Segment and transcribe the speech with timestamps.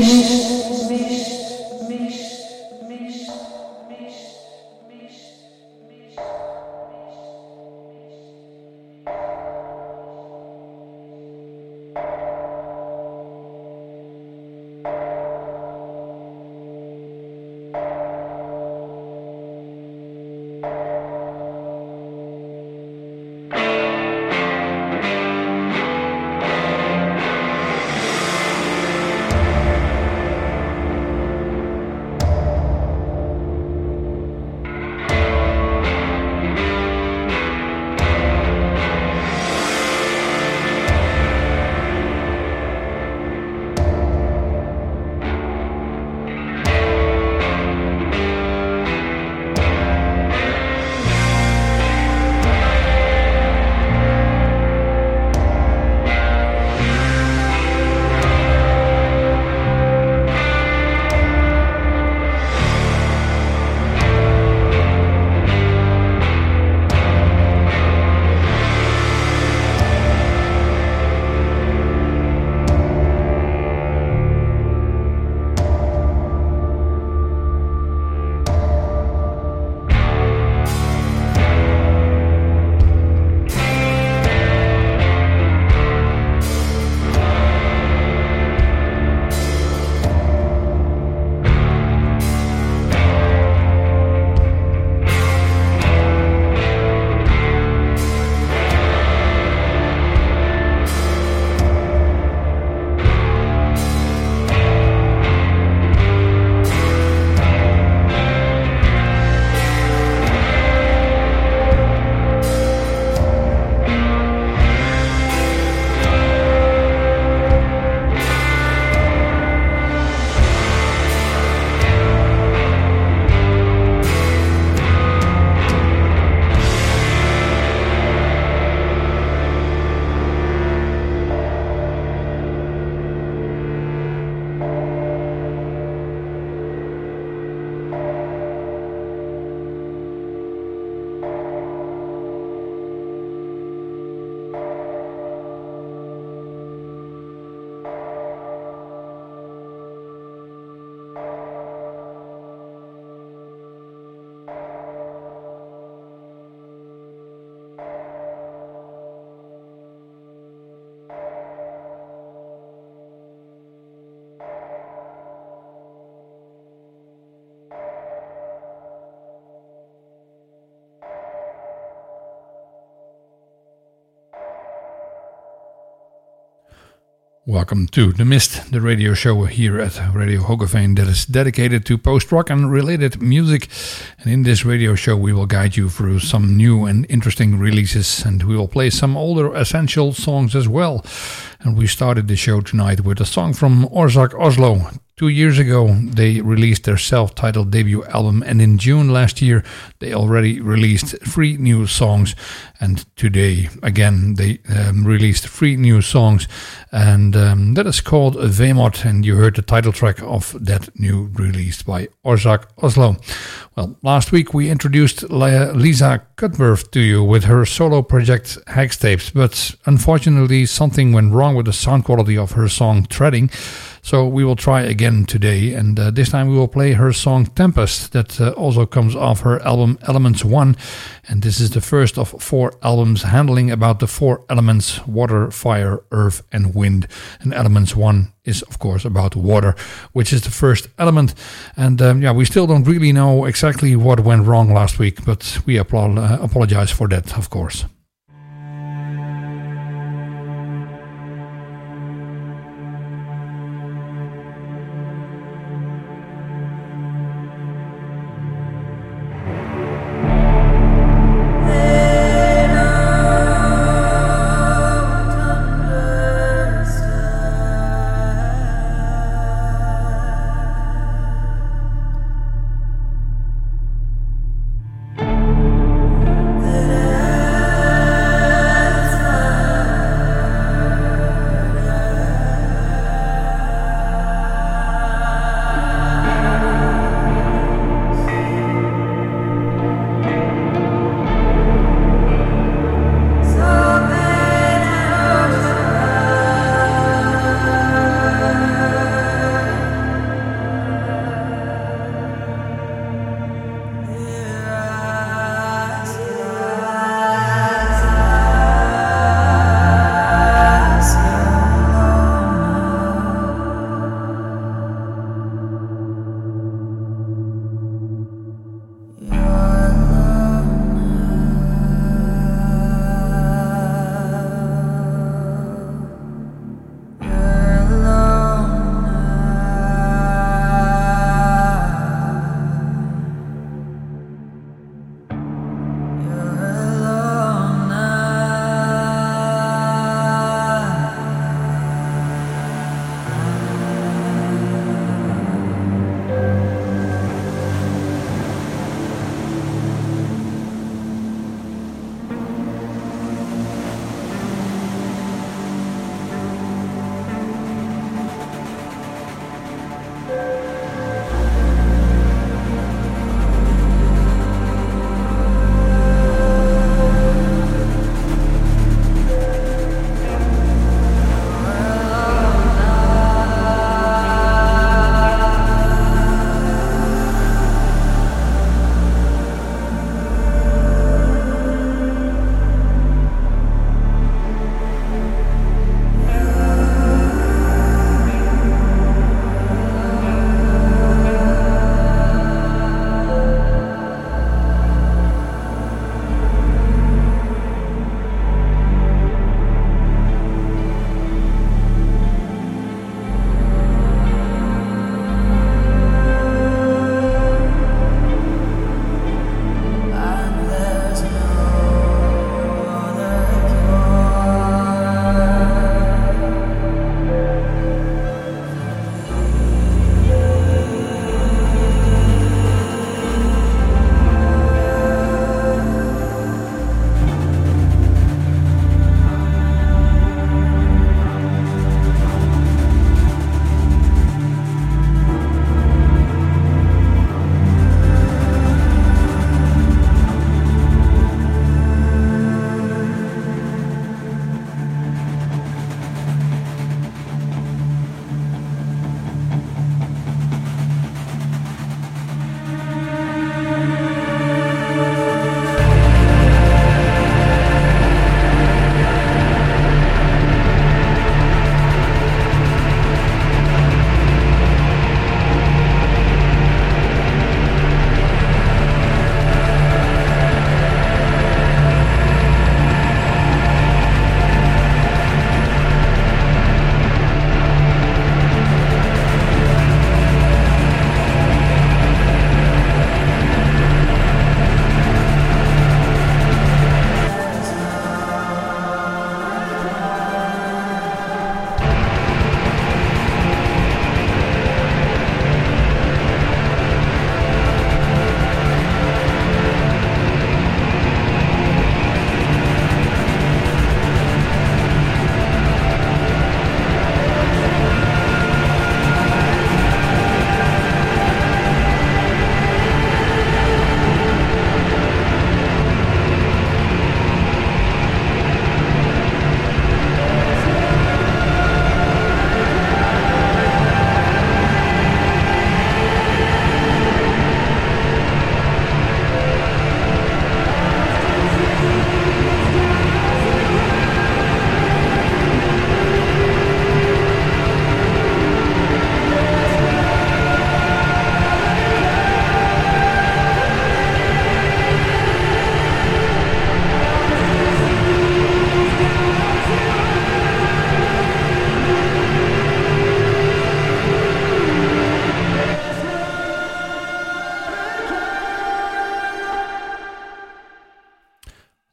[0.00, 0.59] Música
[177.50, 181.98] Welcome to The Mist, the radio show here at Radio Hogeveen that is dedicated to
[181.98, 183.66] post rock and related music.
[184.20, 188.24] And in this radio show, we will guide you through some new and interesting releases,
[188.24, 191.04] and we will play some older essential songs as well.
[191.58, 194.88] And we started the show tonight with a song from Orsak Oslo,
[195.20, 199.62] Two years ago, they released their self titled debut album, and in June last year,
[199.98, 202.34] they already released three new songs.
[202.80, 206.48] And today, again, they um, released three new songs,
[206.90, 209.04] and um, that is called Vemod.
[209.04, 213.16] And you heard the title track of that new release by Orsak Oslo.
[213.76, 219.74] Well, last week we introduced Lisa Cuthbert to you with her solo project Hextapes, but
[219.84, 223.50] unfortunately, something went wrong with the sound quality of her song Treading.
[224.10, 227.46] So we will try again today, and uh, this time we will play her song
[227.46, 230.76] Tempest, that uh, also comes off her album Elements 1.
[231.28, 236.02] And this is the first of four albums handling about the four elements water, fire,
[236.10, 237.06] earth, and wind.
[237.40, 239.76] And Elements 1 is, of course, about water,
[240.10, 241.32] which is the first element.
[241.76, 245.60] And um, yeah, we still don't really know exactly what went wrong last week, but
[245.66, 247.84] we uh, apologize for that, of course.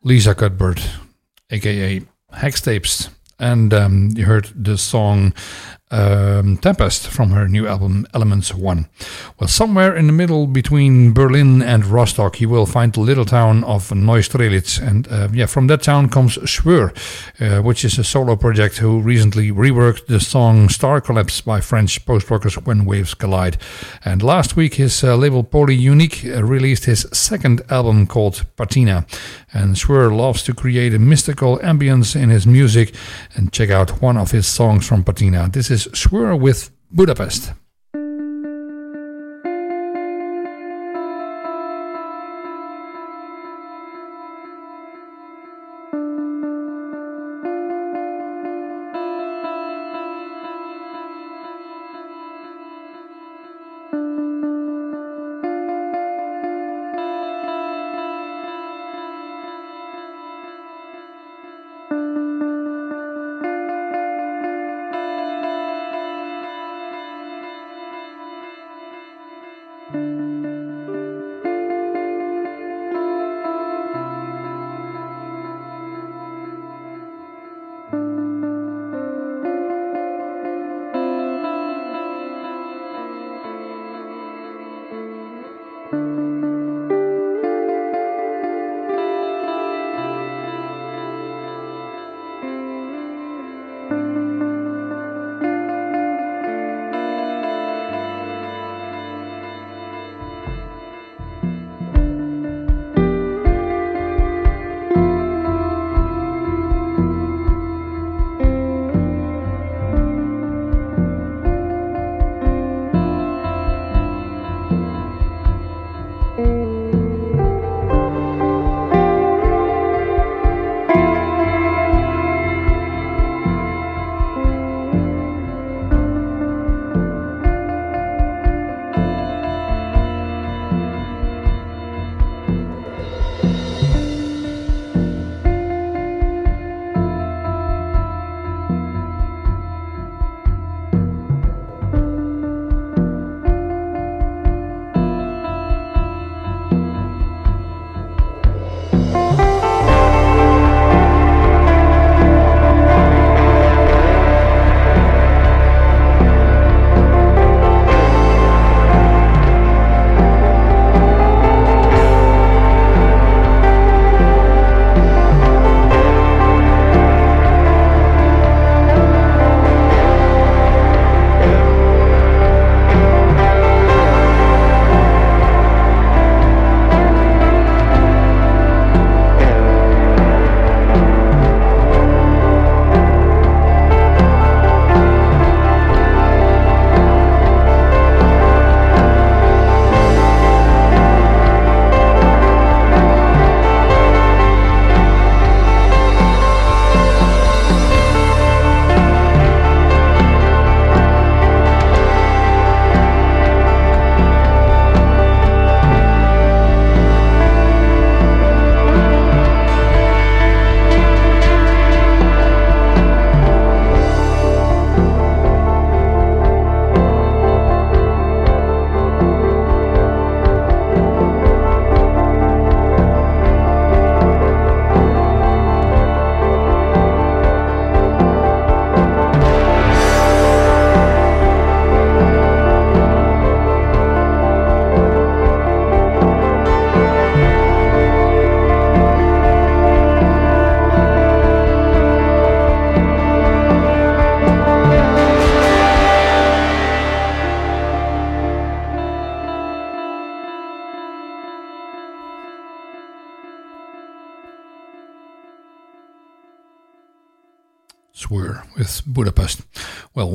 [0.07, 0.89] Lisa Cuthbert,
[1.51, 3.09] aka Hex Tapes.
[3.39, 5.33] And um, you heard the song
[5.89, 8.87] um, Tempest from her new album Elements 1.
[9.39, 13.63] Well, somewhere in the middle between Berlin and Rostock, you will find the little town
[13.63, 14.85] of Neustrelitz.
[14.85, 16.91] And uh, yeah, from that town comes Swœr,
[17.39, 22.05] uh, which is a solo project who recently reworked the song Star Collapse by French
[22.05, 23.57] post rockers When Waves Collide.
[24.03, 29.05] And last week, his uh, label Polyunique uh, released his second album called Patina.
[29.53, 32.93] And Swœr loves to create a mystical ambience in his music.
[33.35, 35.49] And check out one of his songs from Patina.
[35.49, 37.47] This is Swœr with Budapest.
[37.47, 37.66] Budapest.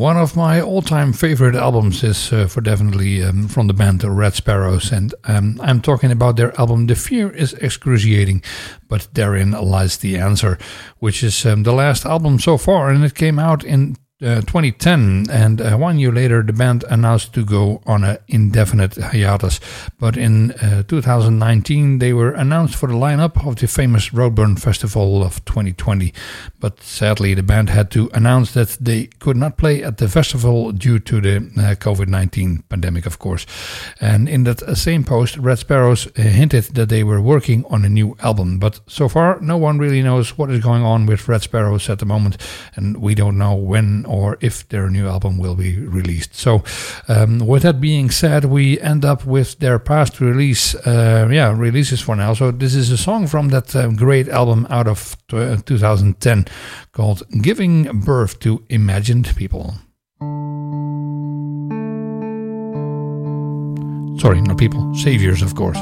[0.03, 4.35] One of my all-time favorite albums is uh, for definitely um, from the band Red
[4.35, 8.43] Sparowes, and um, I'm talking about their album "The Fear Is Excruciating,"
[8.89, 10.59] but therein lies the answer,
[10.99, 15.27] which is um, the last album so far, and it came out in uh, 2010,
[15.31, 19.61] and uh, one year later, the band announced to go on an indefinite hiatus.
[19.99, 25.23] But in uh, 2019, they were announced for the lineup of the famous Roadburn Festival
[25.23, 26.13] of 2020.
[26.61, 30.73] But sadly, the band had to announce that they could not play at the festival
[30.73, 33.47] due to the uh, COVID 19 pandemic, of course.
[34.01, 37.89] And in that same post, Red Sparowes uh, hinted that they were working on a
[37.89, 38.59] new album.
[38.59, 41.99] But so far, no one really knows what is going on with Red Sparowes at
[41.99, 42.37] the moment,
[42.77, 46.35] and we don't know when or if their new album will be released.
[46.35, 46.63] So,
[47.09, 52.03] um, with that being said, we end up with their past release, uh, yeah, releases
[52.03, 52.35] for now.
[52.35, 56.45] So, this is a song from that uh, great album out of t- uh, 2010
[56.93, 59.77] called Giving Birth to Imagined People.
[64.21, 65.79] Sorry, not people, saviors, of course.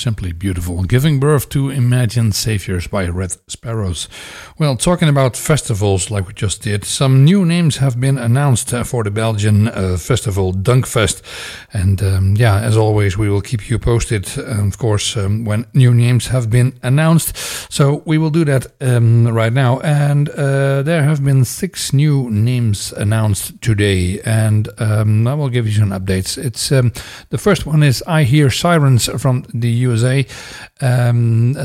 [0.00, 0.84] Simply beautiful.
[0.84, 4.08] Giving Birth to Imagined Saviors by Red Sparowes.
[4.58, 8.82] Well, talking about festivals like we just did, some new names have been announced uh,
[8.82, 11.20] for the Belgian uh, festival Dunkfest.
[11.74, 15.66] And um, yeah, as always, we will keep you posted, uh, of course, um, when
[15.74, 17.36] new names have been announced.
[17.70, 19.80] So we will do that um, right now.
[19.80, 24.22] And uh, there have been six new names announced today.
[24.24, 26.38] And um, I will give you some updates.
[26.38, 26.90] It's um,
[27.28, 30.26] The first one is I Hear Sirens from the USA
[30.80, 31.56] um,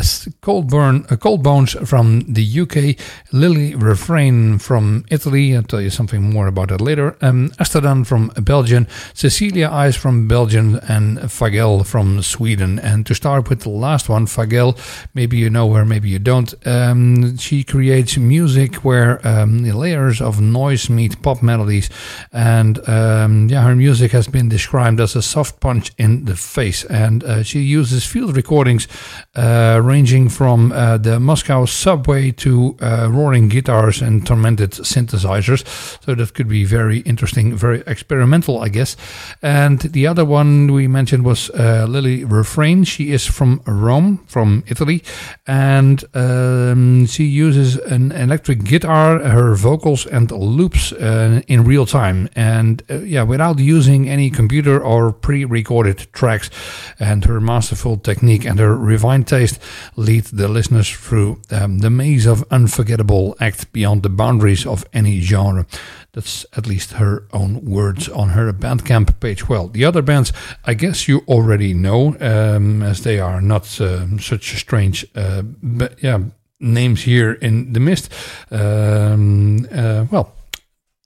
[0.41, 2.97] Cold, Burn, uh, Cold Bones from the UK,
[3.31, 5.55] Lily Refrain from Italy.
[5.55, 7.15] I'll tell you something more about that later.
[7.21, 12.79] Um, Astodan from Belgium, Cecilia Eyes from Belgium, and Fagel from Sweden.
[12.79, 14.77] And to start with the last one, Fagel,
[15.13, 16.53] maybe you know her, maybe you don't.
[16.67, 21.89] Um, she creates music where um, layers of noise meet pop melodies,
[22.31, 26.83] and um, yeah, her music has been described as a soft punch in the face.
[26.85, 28.87] And uh, she uses field recordings
[29.35, 35.65] uh, ranging from uh, the Moscow subway to uh, roaring guitars and tormented synthesizers.
[36.03, 38.95] So that could be very interesting, very experimental, I guess.
[39.41, 42.83] And the other one we mentioned was uh, Lily Refrain.
[42.83, 45.03] She is from Rome, from Italy,
[45.47, 52.29] and um, she uses an electric guitar, her vocals, and loops in real time.
[52.35, 56.49] And yeah, without using any computer or pre recorded tracks.
[56.99, 59.59] And her masterful technique and her refined taste
[59.95, 65.21] lead the listeners through um, the maze of unforgettable act beyond the boundaries of any
[65.21, 65.65] genre.
[66.13, 69.49] That's at least her own words on her Bandcamp page.
[69.49, 70.31] Well, the other bands,
[70.63, 76.01] I guess you already know, um, as they are not uh, such strange, uh, but
[76.01, 76.19] yeah,
[76.59, 78.11] names here in the mist.
[78.49, 80.34] Um, uh, well,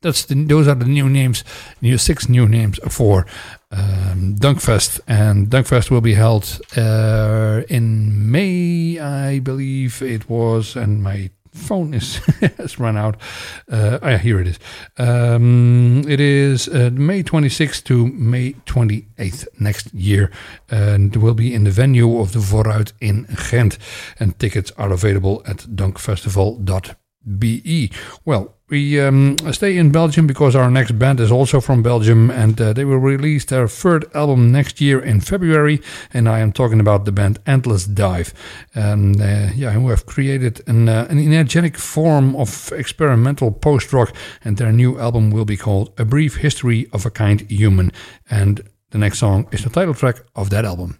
[0.01, 1.43] that's the, those are the new names,
[1.81, 3.25] new six new names for
[3.71, 11.03] um, Dunkfest, and Dunkfest will be held uh, in May, I believe it was, and
[11.03, 12.17] my phone is
[12.57, 13.15] has run out.
[13.69, 14.59] Uh, oh yeah, here it is.
[14.97, 20.31] Um, it is uh, May 26th to May 28th next year,
[20.69, 23.77] and will be in the venue of the Vooruit in Ghent.
[24.19, 25.65] And tickets are available at
[27.27, 27.91] dunkfestival.be.
[28.25, 32.59] Well, we um, stay in Belgium because our next band is also from Belgium and
[32.61, 35.81] uh, they will release their third album next year in February.
[36.13, 38.31] And I am talking about the band Endless Dive.
[38.75, 44.13] And uh, yeah, who have created an, uh, an energetic form of experimental post rock.
[44.43, 47.91] And their new album will be called A Brief History of a Kind Human.
[48.29, 50.98] And the next song is the title track of that album.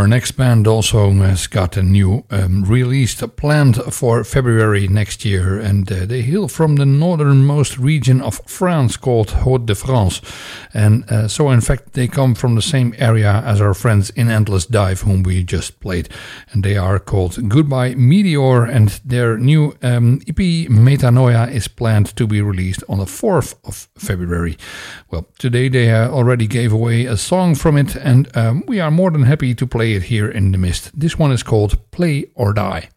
[0.00, 5.60] Our next band also has got a new um, release planned for February next year,
[5.60, 10.22] and uh, they hail from the northernmost region of France called Haute de France.
[10.72, 14.30] And uh, so, in fact, they come from the same area as our friends in
[14.30, 16.08] Endless Dive, whom we just played.
[16.52, 22.26] And they are called Goodbye Meteor, and their new um, EP Metanoia is planned to
[22.26, 24.56] be released on the 4th of February.
[25.10, 28.90] Well, today they uh, already gave away a song from it, and um, we are
[28.90, 30.90] more than happy to play it here in the mist.
[30.98, 32.88] This one is called Play or Die.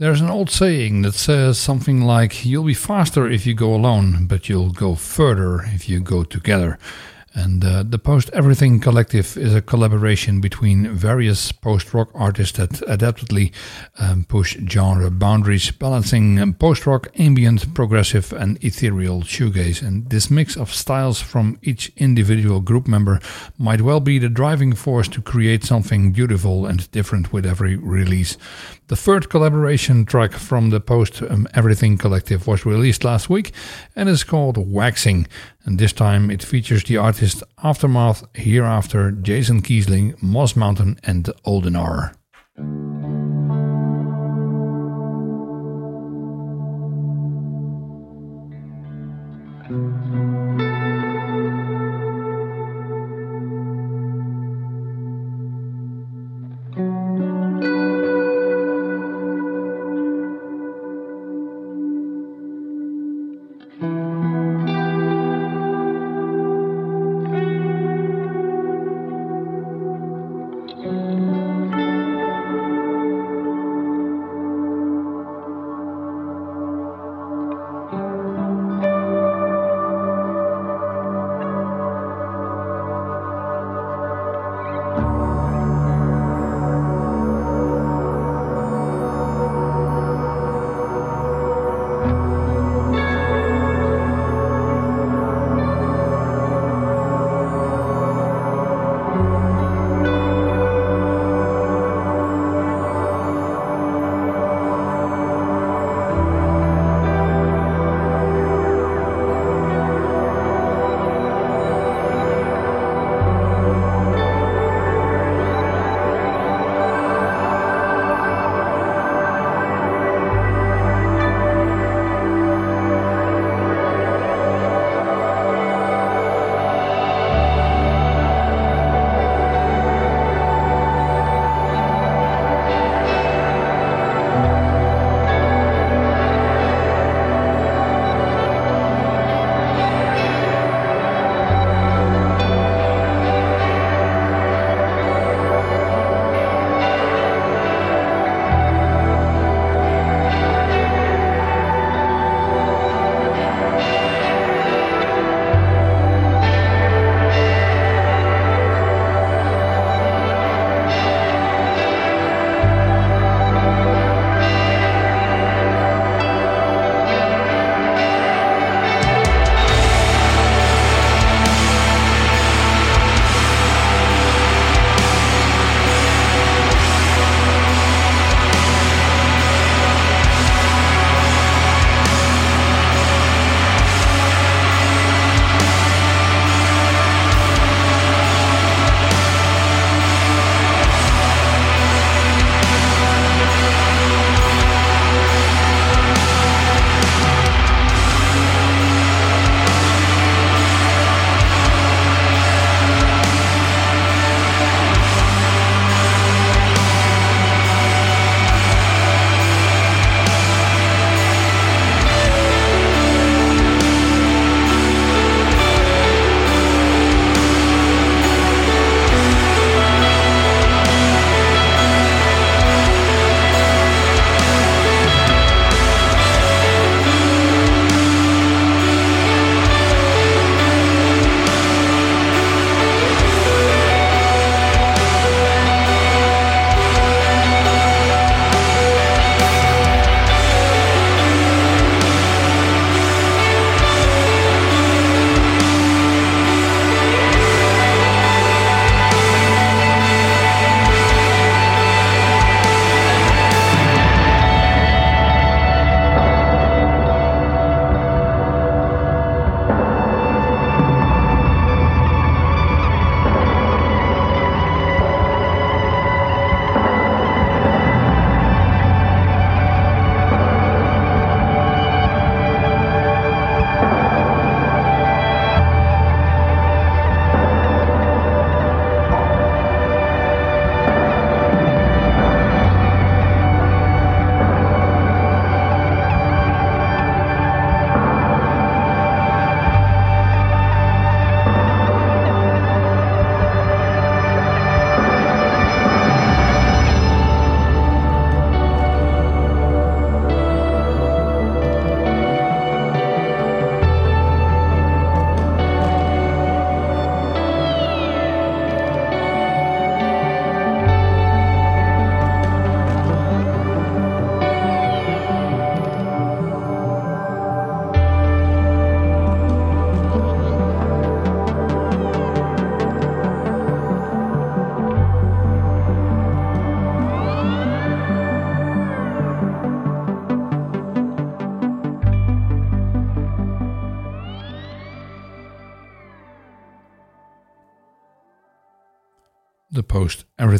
[0.00, 4.24] There's an old saying that says something like, You'll be faster if you go alone,
[4.24, 6.78] but you'll go further if you go together.
[7.32, 12.82] And uh, the Post Everything Collective is a collaboration between various post rock artists that
[12.88, 13.52] adaptedly
[14.00, 19.80] um, push genre boundaries, balancing post rock, ambient, progressive, and ethereal shoegaze.
[19.80, 23.20] And this mix of styles from each individual group member
[23.56, 28.36] might well be the driving force to create something beautiful and different with every release.
[28.88, 33.52] The third collaboration track from the Post um, Everything Collective was released last week
[33.94, 35.28] and is called Waxing.
[35.64, 42.14] And this time it features the artist Aftermath, Hereafter, Jason Kiesling, Moss Mountain, and Oldenar.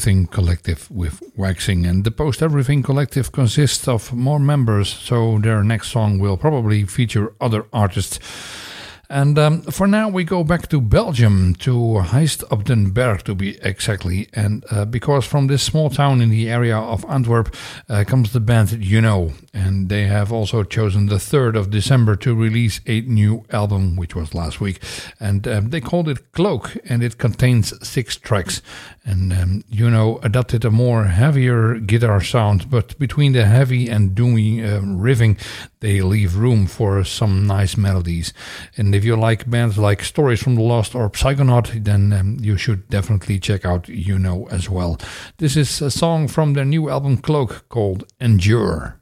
[0.01, 1.85] Everything Collective with Waxing.
[1.85, 6.87] And the Post Everything Collective consists of more members, so their next song will probably
[6.87, 8.19] feature other artists.
[9.11, 13.35] And um, for now, we go back to Belgium, to Heist op den Berg to
[13.35, 14.29] be exactly.
[14.33, 17.53] And uh, because from this small town in the area of Antwerp
[17.89, 19.33] uh, comes the band Juneau.
[19.53, 24.15] And they have also chosen the 3rd of December to release a new album, which
[24.15, 24.81] was last week.
[25.19, 28.63] And um, they called it Cloak, and it contains six tracks.
[29.05, 34.63] And um, Juneau adopted a more heavier guitar sound, but between the heavy and doomy
[34.73, 35.37] um, riffing,
[35.81, 38.33] they leave room for some nice melodies.
[38.77, 42.57] And if you like bands like Stories from the Lost or Psychonaut, then um, you
[42.57, 44.99] should definitely check out Juneau as well.
[45.39, 49.01] This is a song from their new album Cloak called Endure.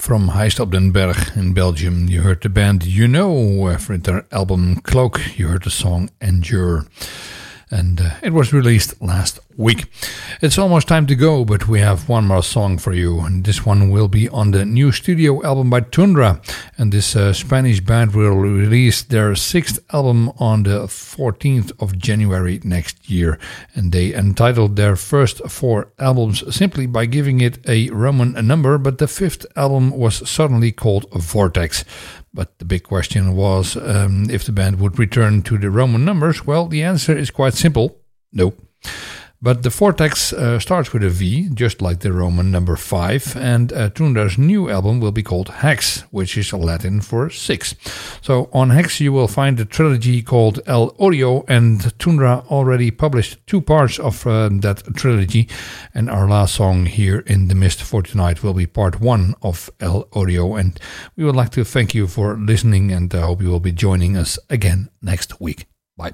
[0.00, 4.24] From Heist op den Berg in Belgium, you heard the band Juneau eh, for their
[4.30, 5.20] album Cloak.
[5.36, 6.86] You heard the song Endure
[7.70, 9.86] and uh, it was released last week.
[10.40, 13.64] It's almost time to go, but we have one more song for you, and this
[13.64, 16.42] one will be on the new studio album by Toundra.
[16.78, 22.60] And this uh, Spanish band will release their sixth album on the 14th of January
[22.64, 23.38] next year,
[23.74, 28.98] and they entitled their first four albums simply by giving it a Roman number, but
[28.98, 31.84] the fifth album was suddenly called Vortex.
[32.32, 36.46] But the big question was um, if the band would return to the Roman numbers.
[36.46, 38.00] Well, the answer is quite simple
[38.32, 38.54] no.
[39.42, 43.72] But the Vortex uh, starts with a V, just like the Roman number 5, and
[43.72, 47.74] uh, Toundra's new album will be called Hex, which is Latin for 6.
[48.20, 53.38] So on Hex you will find the trilogy called El Odio, and Tundra already published
[53.46, 55.48] two parts of uh, that trilogy,
[55.94, 59.70] and our last song here in The Mist for tonight will be part 1 of
[59.80, 60.78] El Odio, and
[61.16, 64.18] we would like to thank you for listening, and I hope you will be joining
[64.18, 65.64] us again next week.
[65.96, 66.12] Bye.